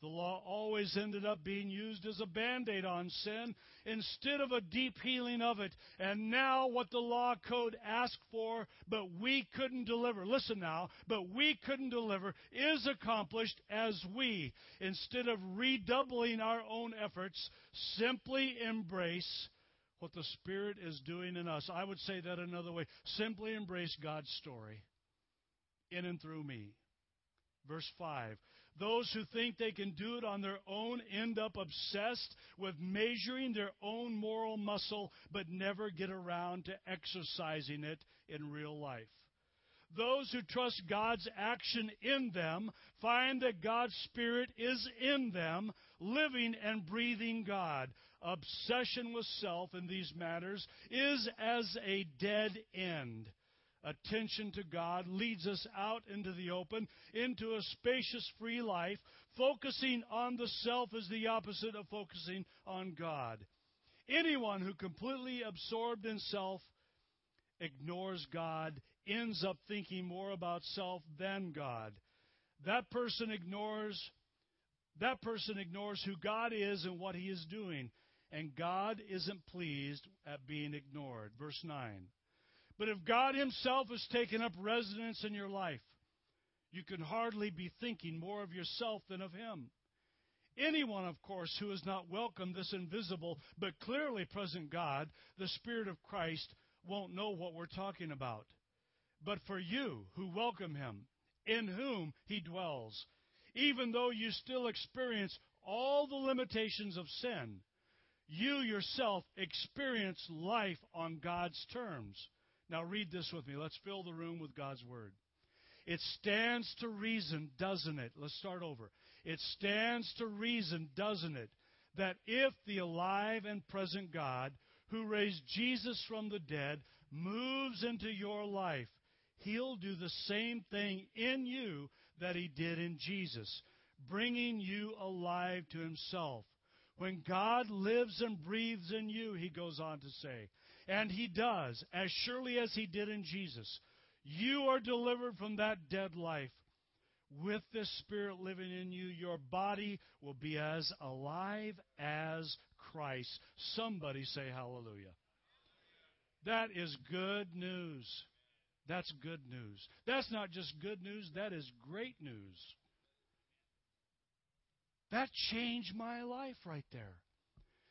[0.00, 4.52] The law always ended up being used as a band aid on sin instead of
[4.52, 5.74] a deep healing of it.
[5.98, 11.28] And now, what the law code asked for, but we couldn't deliver, listen now, but
[11.30, 17.50] we couldn't deliver, is accomplished as we, instead of redoubling our own efforts,
[17.96, 19.48] simply embrace
[19.98, 21.68] what the Spirit is doing in us.
[21.72, 24.84] I would say that another way simply embrace God's story
[25.90, 26.74] in and through me.
[27.66, 28.38] Verse 5
[28.78, 33.52] those who think they can do it on their own end up obsessed with measuring
[33.52, 39.08] their own moral muscle, but never get around to exercising it in real life.
[39.96, 46.54] Those who trust God's action in them find that God's Spirit is in them, living
[46.62, 47.90] and breathing God.
[48.20, 53.30] Obsession with self in these matters is as a dead end
[53.84, 58.98] attention to God leads us out into the open, into a spacious, free life.
[59.36, 63.44] Focusing on the self is the opposite of focusing on God.
[64.08, 66.60] Anyone who completely absorbed in self
[67.60, 71.92] ignores God ends up thinking more about self than God.
[72.66, 74.00] That person ignores
[75.00, 77.90] that person ignores who God is and what he is doing.
[78.32, 81.32] And God isn't pleased at being ignored.
[81.38, 82.08] Verse 9.
[82.78, 85.80] But if God himself has taken up residence in your life,
[86.70, 89.70] you can hardly be thinking more of yourself than of him.
[90.56, 95.88] Anyone, of course, who has not welcomed this invisible but clearly present God, the Spirit
[95.88, 98.46] of Christ, won't know what we're talking about.
[99.24, 101.06] But for you who welcome him,
[101.46, 103.06] in whom he dwells,
[103.54, 105.36] even though you still experience
[105.66, 107.60] all the limitations of sin,
[108.28, 112.28] you yourself experience life on God's terms.
[112.70, 113.56] Now read this with me.
[113.56, 115.12] Let's fill the room with God's Word.
[115.86, 118.12] It stands to reason, doesn't it?
[118.16, 118.90] Let's start over.
[119.24, 121.48] It stands to reason, doesn't it,
[121.96, 124.52] that if the alive and present God
[124.90, 128.88] who raised Jesus from the dead moves into your life,
[129.38, 131.88] He'll do the same thing in you
[132.20, 133.62] that He did in Jesus,
[134.10, 136.44] bringing you alive to Himself.
[136.98, 140.48] When God lives and breathes in you, He goes on to say,
[140.88, 143.80] and He does, as surely as He did in Jesus,
[144.24, 146.50] you are delivered from that dead life.
[147.42, 152.56] With this Spirit living in you, your body will be as alive as
[152.90, 153.38] Christ.
[153.74, 155.12] Somebody say hallelujah.
[156.46, 158.06] That is good news.
[158.88, 159.86] That's good news.
[160.06, 162.58] That's not just good news, that is great news.
[165.10, 167.16] That changed my life right there.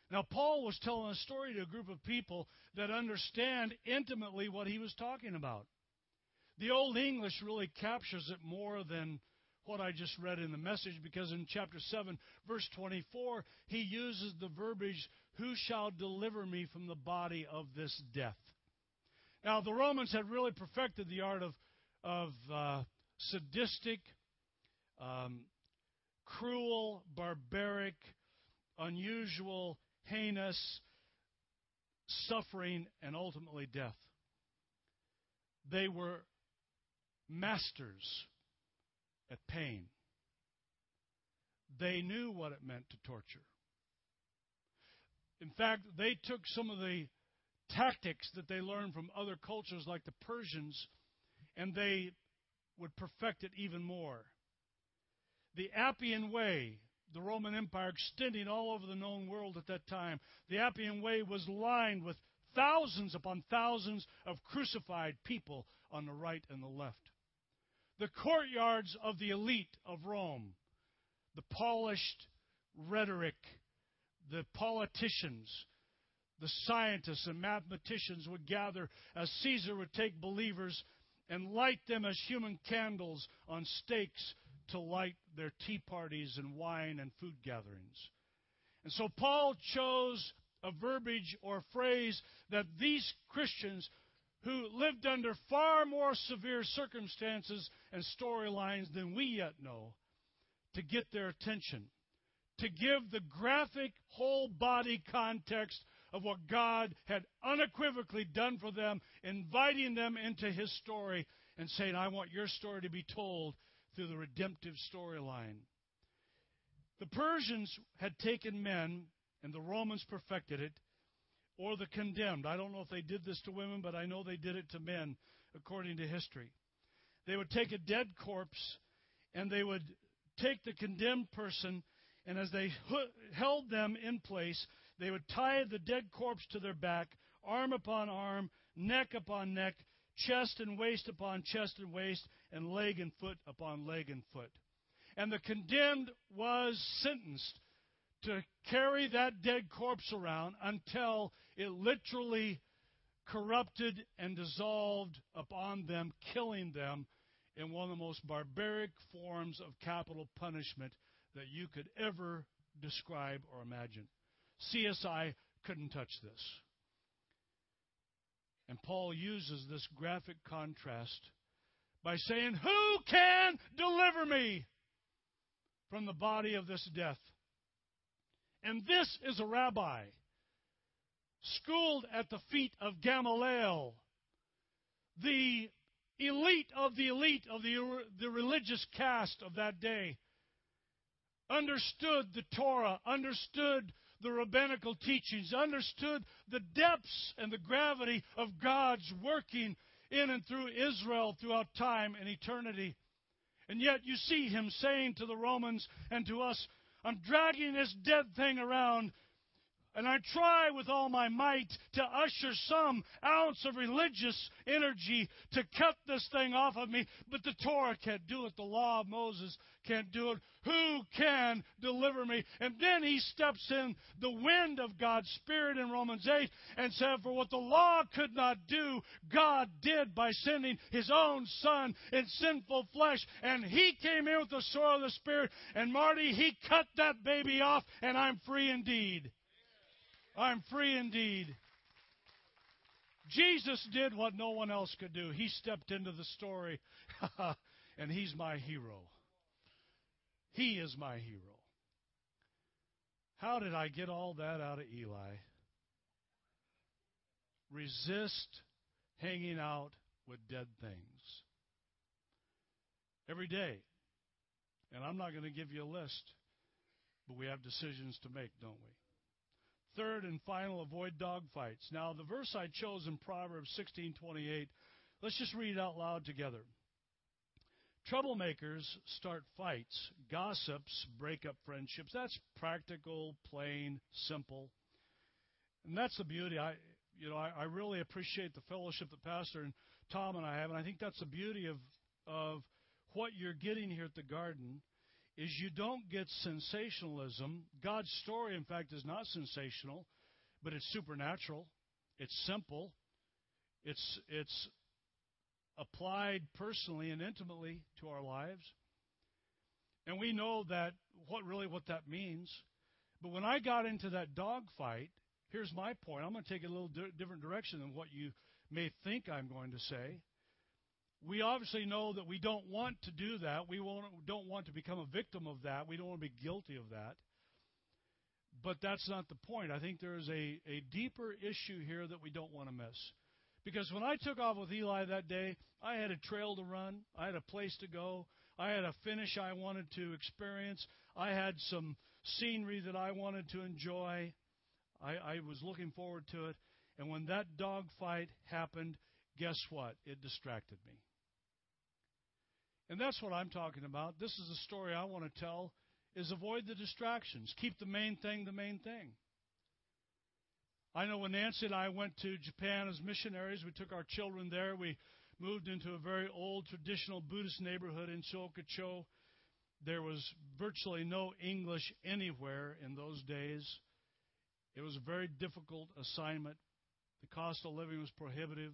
[0.10, 4.68] Now, Paul was telling a story to a group of people that understand intimately what
[4.68, 5.66] he was talking about.
[6.60, 9.20] The Old English really captures it more than
[9.66, 12.18] what I just read in the message because in chapter 7,
[12.48, 18.02] verse 24, he uses the verbiage, Who shall deliver me from the body of this
[18.14, 18.38] death?
[19.44, 21.54] Now, the Romans had really perfected the art of,
[22.04, 22.84] of uh,
[23.18, 24.00] sadistic,
[25.02, 25.42] um,
[26.26, 27.96] cruel, barbaric,
[28.80, 30.82] unusual, heinous
[32.08, 33.96] suffering and ultimately death.
[35.72, 36.22] They were
[37.30, 38.26] masters
[39.32, 39.86] at pain.
[41.80, 43.44] They knew what it meant to torture.
[45.42, 47.06] In fact, they took some of the
[47.70, 50.88] tactics that they learned from other cultures like the Persians
[51.56, 52.12] and they
[52.80, 54.22] would perfect it even more.
[55.56, 56.80] The Appian Way,
[57.14, 61.24] the Roman Empire extending all over the known world at that time, the Appian Way
[61.24, 62.18] was lined with
[62.56, 67.10] thousands upon thousands of crucified people on the right and the left.
[68.00, 70.54] The courtyards of the elite of Rome,
[71.36, 72.28] the polished
[72.76, 73.36] rhetoric,
[74.30, 75.50] the politicians,
[76.40, 80.84] the scientists and mathematicians would gather as Caesar would take believers
[81.30, 84.36] and light them as human candles on stakes
[84.70, 88.10] to light their tea parties and wine and food gatherings.
[88.84, 93.90] And so Paul chose a verbiage or phrase that these Christians
[94.44, 99.94] who lived under far more severe circumstances and storylines than we yet know
[100.76, 101.86] to get their attention,
[102.60, 109.02] to give the graphic whole body context of what God had unequivocally done for them,
[109.24, 111.28] inviting them into His story
[111.58, 113.56] and saying, I want your story to be told
[113.98, 115.58] through the redemptive storyline.
[117.00, 119.06] The Persians had taken men,
[119.44, 120.74] and the Romans perfected it,
[121.58, 122.46] or the condemned.
[122.46, 124.70] I don't know if they did this to women, but I know they did it
[124.72, 125.18] to men,
[125.56, 126.52] according to history.
[127.26, 128.78] They would take a dead corpse,
[129.34, 129.84] and they would
[130.40, 131.82] take the condemned person,
[132.28, 132.72] and as they
[133.34, 134.64] held them in place,
[135.00, 137.08] they would tie the dead corpse to their back,
[137.44, 139.74] arm upon arm, neck upon neck,
[140.18, 144.52] chest and waist upon chest and waist, and leg and foot upon leg and foot.
[145.16, 147.60] And the condemned was sentenced
[148.24, 152.62] to carry that dead corpse around until it literally
[153.28, 157.06] corrupted and dissolved upon them, killing them
[157.56, 160.92] in one of the most barbaric forms of capital punishment
[161.36, 162.46] that you could ever
[162.82, 164.08] describe or imagine.
[164.74, 165.34] CSI
[165.66, 166.60] couldn't touch this.
[168.70, 171.30] And Paul uses this graphic contrast
[172.04, 174.66] by saying, Who can deliver me
[175.90, 177.18] from the body of this death?
[178.64, 180.04] And this is a rabbi,
[181.42, 183.96] schooled at the feet of Gamaliel,
[185.24, 185.70] the
[186.20, 190.18] elite of the elite of the, the religious caste of that day,
[191.50, 199.14] understood the Torah, understood the rabbinical teachings, understood the depths and the gravity of God's
[199.24, 199.76] working
[200.12, 202.96] in and through Israel throughout time and eternity.
[203.70, 206.68] And yet you see him saying to the Romans and to us,
[207.04, 209.12] I'm dragging this dead thing around
[209.98, 215.64] and I try with all my might to usher some ounce of religious energy to
[215.78, 218.56] cut this thing off of me, but the Torah can't do it.
[218.56, 220.40] The law of Moses can't do it.
[220.66, 222.44] Who can deliver me?
[222.60, 227.22] And then he steps in the wind of God's Spirit in Romans 8 and said,
[227.24, 229.02] For what the law could not do,
[229.34, 233.26] God did by sending his own Son in sinful flesh.
[233.42, 235.50] And he came in with the sword of the Spirit.
[235.74, 239.32] And Marty, he cut that baby off, and I'm free indeed.
[240.38, 241.56] I'm free indeed.
[243.30, 245.32] Jesus did what no one else could do.
[245.32, 246.80] He stepped into the story,
[247.98, 249.02] and he's my hero.
[250.54, 251.42] He is my hero.
[253.38, 255.36] How did I get all that out of Eli?
[257.72, 258.62] Resist
[259.18, 259.92] hanging out
[260.28, 260.94] with dead things.
[263.30, 263.78] Every day.
[264.96, 266.24] And I'm not going to give you a list,
[267.28, 269.07] but we have decisions to make, don't we?
[269.98, 271.92] Third and final, avoid dogfights.
[271.92, 274.70] Now, the verse I chose in Proverbs 16:28,
[275.24, 276.64] let's just read it out loud together.
[278.10, 278.86] Troublemakers
[279.18, 280.12] start fights.
[280.32, 282.12] Gossips break up friendships.
[282.14, 284.70] That's practical, plain, simple.
[285.86, 286.60] And that's the beauty.
[286.60, 286.76] I,
[287.20, 289.74] you know, I, I really appreciate the fellowship that Pastor and
[290.12, 291.78] Tom and I have, and I think that's the beauty of
[292.28, 292.62] of
[293.14, 294.82] what you're getting here at the garden
[295.38, 297.64] is you don't get sensationalism.
[297.84, 300.06] God's story, in fact, is not sensational,
[300.64, 301.68] but it's supernatural.
[302.20, 302.92] It's simple.
[303.86, 304.70] It's it's
[305.78, 308.64] applied personally and intimately to our lives.
[310.08, 310.94] And we know that
[311.28, 312.52] what really what that means.
[313.22, 315.10] But when I got into that dogfight,
[315.50, 316.26] here's my point.
[316.26, 318.32] I'm going to take it a little di- different direction than what you
[318.72, 320.20] may think I'm going to say
[321.26, 323.70] we obviously know that we don't want to do that.
[323.70, 325.88] We don't want to become a victim of that.
[325.88, 327.16] We don't want to be guilty of that.
[328.64, 329.72] But that's not the point.
[329.72, 332.98] I think there is a, a deeper issue here that we don't want to miss.
[333.64, 337.02] Because when I took off with Eli that day, I had a trail to run,
[337.18, 338.26] I had a place to go,
[338.58, 343.50] I had a finish I wanted to experience, I had some scenery that I wanted
[343.50, 344.34] to enjoy.
[345.02, 346.56] I, I was looking forward to it.
[346.98, 348.96] And when that dogfight happened,
[349.38, 349.94] guess what?
[350.06, 350.94] It distracted me.
[352.90, 354.20] And that's what I'm talking about.
[354.20, 355.72] This is the story I want to tell
[356.16, 357.54] is avoid the distractions.
[357.60, 359.12] Keep the main thing the main thing.
[360.96, 364.50] I know when Nancy and I went to Japan as missionaries, we took our children
[364.50, 364.76] there.
[364.76, 364.98] We
[365.40, 369.06] moved into a very old traditional Buddhist neighborhood in Sokacho.
[369.86, 370.24] There was
[370.58, 373.64] virtually no English anywhere in those days.
[374.76, 376.56] It was a very difficult assignment.
[377.22, 378.74] The cost of living was prohibitive.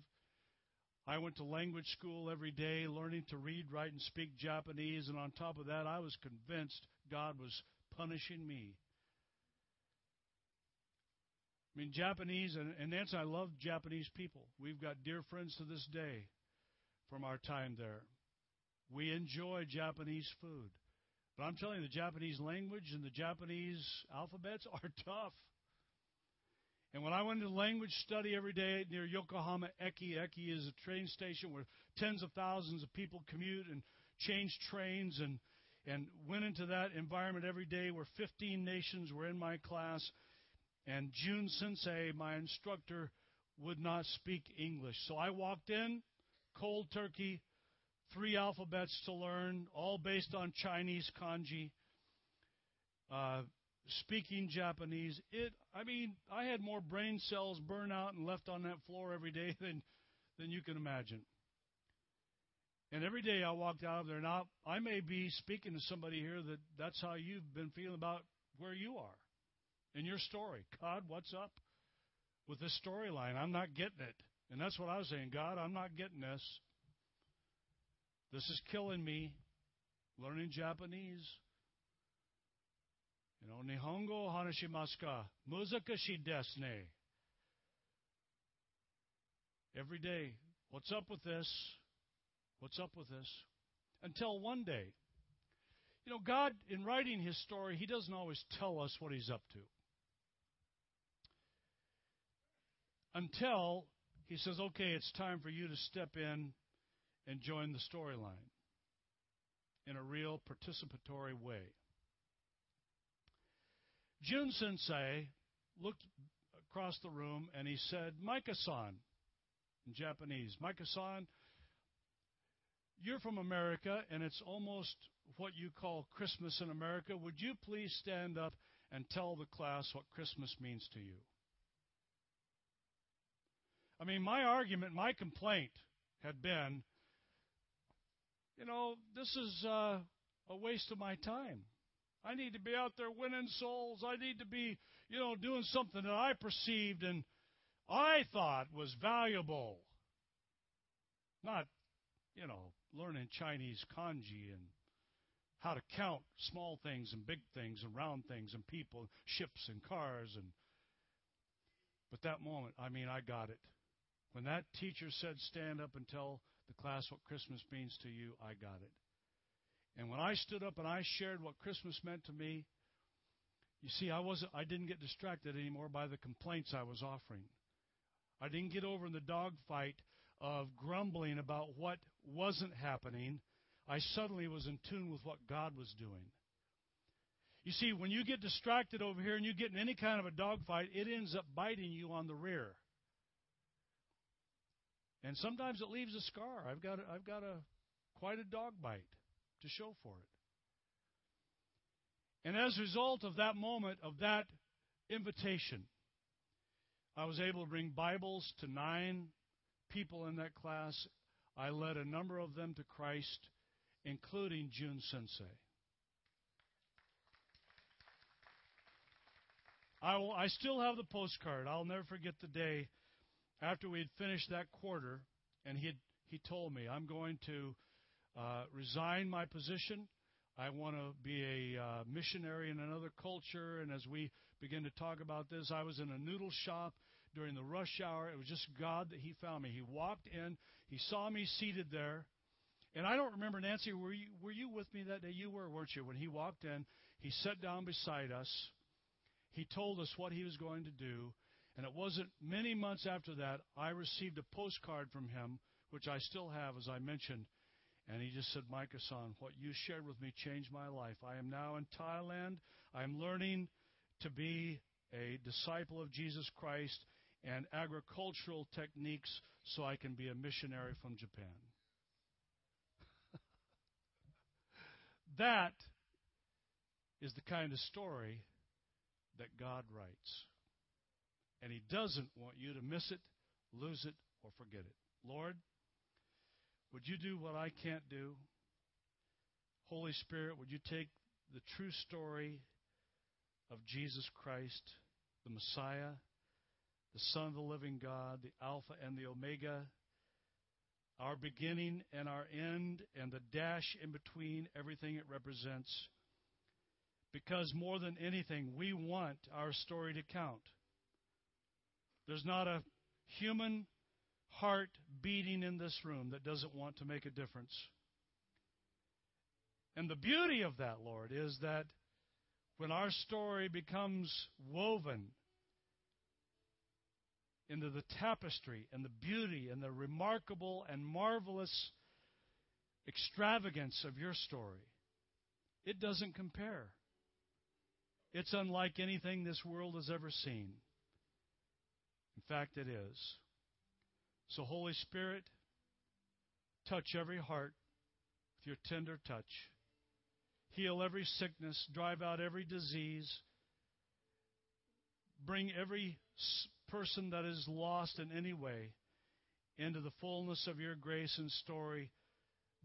[1.05, 5.17] I went to language school every day, learning to read, write, and speak Japanese, and
[5.17, 7.61] on top of that, I was convinced God was
[7.97, 8.75] punishing me.
[11.75, 14.43] I mean, Japanese, and, and Nancy, I love Japanese people.
[14.61, 16.25] We've got dear friends to this day
[17.09, 18.03] from our time there.
[18.91, 20.69] We enjoy Japanese food.
[21.37, 23.85] But I'm telling you, the Japanese language and the Japanese
[24.15, 25.33] alphabets are tough.
[26.93, 30.85] And when I went to language study every day near Yokohama Eki, Eki is a
[30.85, 31.65] train station where
[31.97, 33.81] tens of thousands of people commute and
[34.19, 35.39] change trains and
[35.85, 40.01] and went into that environment every day where 15 nations were in my class.
[40.87, 43.11] And Jun Sensei, my instructor,
[43.59, 44.95] would not speak English.
[45.07, 46.01] So I walked in,
[46.57, 47.41] cold turkey,
[48.13, 51.71] three alphabets to learn, all based on Chinese kanji.
[53.11, 53.41] Uh,
[53.87, 58.63] speaking Japanese, it I mean, I had more brain cells burn out and left on
[58.63, 59.81] that floor every day than
[60.39, 61.21] than you can imagine.
[62.91, 64.21] And every day I walked out of there.
[64.21, 68.21] Now I may be speaking to somebody here that that's how you've been feeling about
[68.59, 69.17] where you are
[69.95, 70.63] in your story.
[70.81, 71.51] God, what's up
[72.47, 73.35] with this storyline?
[73.35, 74.15] I'm not getting it.
[74.51, 75.31] And that's what I was saying.
[75.33, 76.41] God, I'm not getting this.
[78.31, 79.31] This is killing me.
[80.19, 81.27] Learning Japanese.
[83.43, 85.25] You know, Nihongo hanashimasu ka?
[85.51, 86.63] Muzakashi desu.
[89.77, 90.33] Every day,
[90.71, 91.49] what's up with this?
[92.59, 93.27] What's up with this?
[94.03, 94.93] Until one day,
[96.05, 99.41] you know, God, in writing His story, He doesn't always tell us what He's up
[99.53, 99.59] to.
[103.15, 103.85] Until
[104.27, 106.53] He says, okay, it's time for you to step in
[107.27, 108.47] and join the storyline
[109.87, 111.61] in a real participatory way.
[114.23, 115.27] Jun Sensei
[115.81, 116.03] looked
[116.69, 118.95] across the room and he said, Micah-san,
[119.85, 121.27] in Japanese, Micah-san,
[123.01, 124.95] you're from America and it's almost
[125.37, 128.53] what you call Christmas in America, would you please stand up
[128.91, 131.15] and tell the class what Christmas means to you?
[133.99, 135.71] I mean, my argument, my complaint
[136.23, 136.83] had been,
[138.57, 139.97] you know, this is uh,
[140.49, 141.61] a waste of my time.
[142.25, 144.03] I need to be out there winning souls.
[144.05, 144.77] I need to be,
[145.09, 147.23] you know, doing something that I perceived and
[147.89, 149.79] I thought was valuable.
[151.43, 151.65] Not,
[152.35, 154.61] you know, learning Chinese kanji and
[155.59, 159.81] how to count small things and big things and round things and people, ships and
[159.83, 160.45] cars and
[162.13, 163.57] but that moment, I mean, I got it.
[164.33, 168.33] When that teacher said stand up and tell the class what Christmas means to you,
[168.39, 168.91] I got it.
[169.97, 172.65] And when I stood up and I shared what Christmas meant to me,
[173.81, 177.43] you see, I wasn't I didn't get distracted anymore by the complaints I was offering.
[178.41, 179.95] I didn't get over in the dogfight
[180.41, 183.39] of grumbling about what wasn't happening.
[183.87, 186.31] I suddenly was in tune with what God was doing.
[187.65, 190.25] You see, when you get distracted over here and you get in any kind of
[190.25, 192.71] a dogfight, it ends up biting you on the rear.
[195.23, 196.65] And sometimes it leaves a scar.
[196.69, 197.55] I've got a, I've got a
[198.19, 199.03] quite a dog bite
[199.63, 200.25] to show for it.
[202.47, 204.45] And as a result of that moment, of that
[205.09, 205.85] invitation,
[207.15, 209.27] I was able to bring Bibles to nine
[209.89, 210.93] people in that class.
[211.57, 213.39] I led a number of them to Christ,
[214.03, 215.45] including Jun Sensei.
[220.01, 221.65] I, will, I still have the postcard.
[221.67, 222.89] I'll never forget the day
[223.61, 225.21] after we had finished that quarter,
[225.65, 225.93] and he
[226.29, 227.75] he told me, "I'm going to
[228.37, 230.07] uh, resign my position.
[230.57, 234.31] I want to be a uh, missionary in another culture." And as we
[234.61, 236.93] begin to talk about this, I was in a noodle shop
[237.35, 238.29] during the rush hour.
[238.29, 239.71] It was just God that He found me.
[239.73, 240.57] He walked in,
[240.87, 242.25] He saw me seated there.
[242.95, 245.31] And I don't remember, Nancy, were you, were you with me that day?
[245.31, 246.05] You were, weren't you?
[246.05, 246.85] When he walked in,
[247.19, 248.49] he sat down beside us.
[249.53, 251.33] He told us what he was going to do.
[251.75, 255.57] And it wasn't many months after that, I received a postcard from him,
[255.89, 257.45] which I still have, as I mentioned.
[258.09, 261.15] And he just said, Micah-san, what you shared with me changed my life.
[261.23, 262.57] I am now in Thailand.
[262.93, 263.69] I'm learning
[264.21, 264.81] to be
[265.13, 266.99] a disciple of Jesus Christ
[267.43, 271.45] and agricultural techniques so I can be a missionary from Japan.
[275.37, 275.73] that
[277.21, 278.41] is the kind of story
[279.39, 280.45] that God writes.
[281.61, 283.19] And He doesn't want you to miss it,
[283.73, 284.95] lose it, or forget it.
[285.25, 285.55] Lord,
[286.93, 288.33] would you do what I can't do?
[289.89, 291.09] Holy Spirit, would you take
[291.53, 292.59] the true story
[293.71, 294.81] of Jesus Christ,
[295.45, 296.13] the Messiah,
[297.13, 299.81] the Son of the living God, the Alpha and the Omega,
[301.19, 305.91] our beginning and our end, and the dash in between, everything it represents.
[307.33, 310.61] Because more than anything, we want our story to count.
[312.27, 312.83] There's not a
[313.39, 313.85] human
[314.53, 314.89] heart
[315.21, 317.73] beating in this room that doesn't want to make a difference.
[319.95, 321.85] And the beauty of that, Lord, is that
[322.77, 324.31] when our story becomes
[324.71, 325.27] woven
[327.69, 331.91] into the tapestry and the beauty and the remarkable and marvelous
[333.07, 334.85] extravagance of your story.
[335.85, 336.87] It doesn't compare.
[338.33, 340.73] It's unlike anything this world has ever seen.
[342.35, 343.35] In fact, it is.
[344.49, 345.43] So, Holy Spirit,
[346.87, 347.73] touch every heart
[348.59, 349.69] with your tender touch.
[350.71, 353.31] Heal every sickness, drive out every disease,
[355.45, 356.17] bring every
[356.89, 358.91] person that is lost in any way
[359.77, 362.09] into the fullness of your grace and story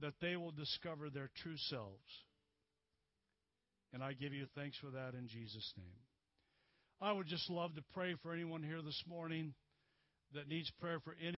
[0.00, 2.24] that they will discover their true selves.
[3.92, 5.86] And I give you thanks for that in Jesus' name.
[7.00, 9.54] I would just love to pray for anyone here this morning
[10.34, 11.36] that needs prayer for any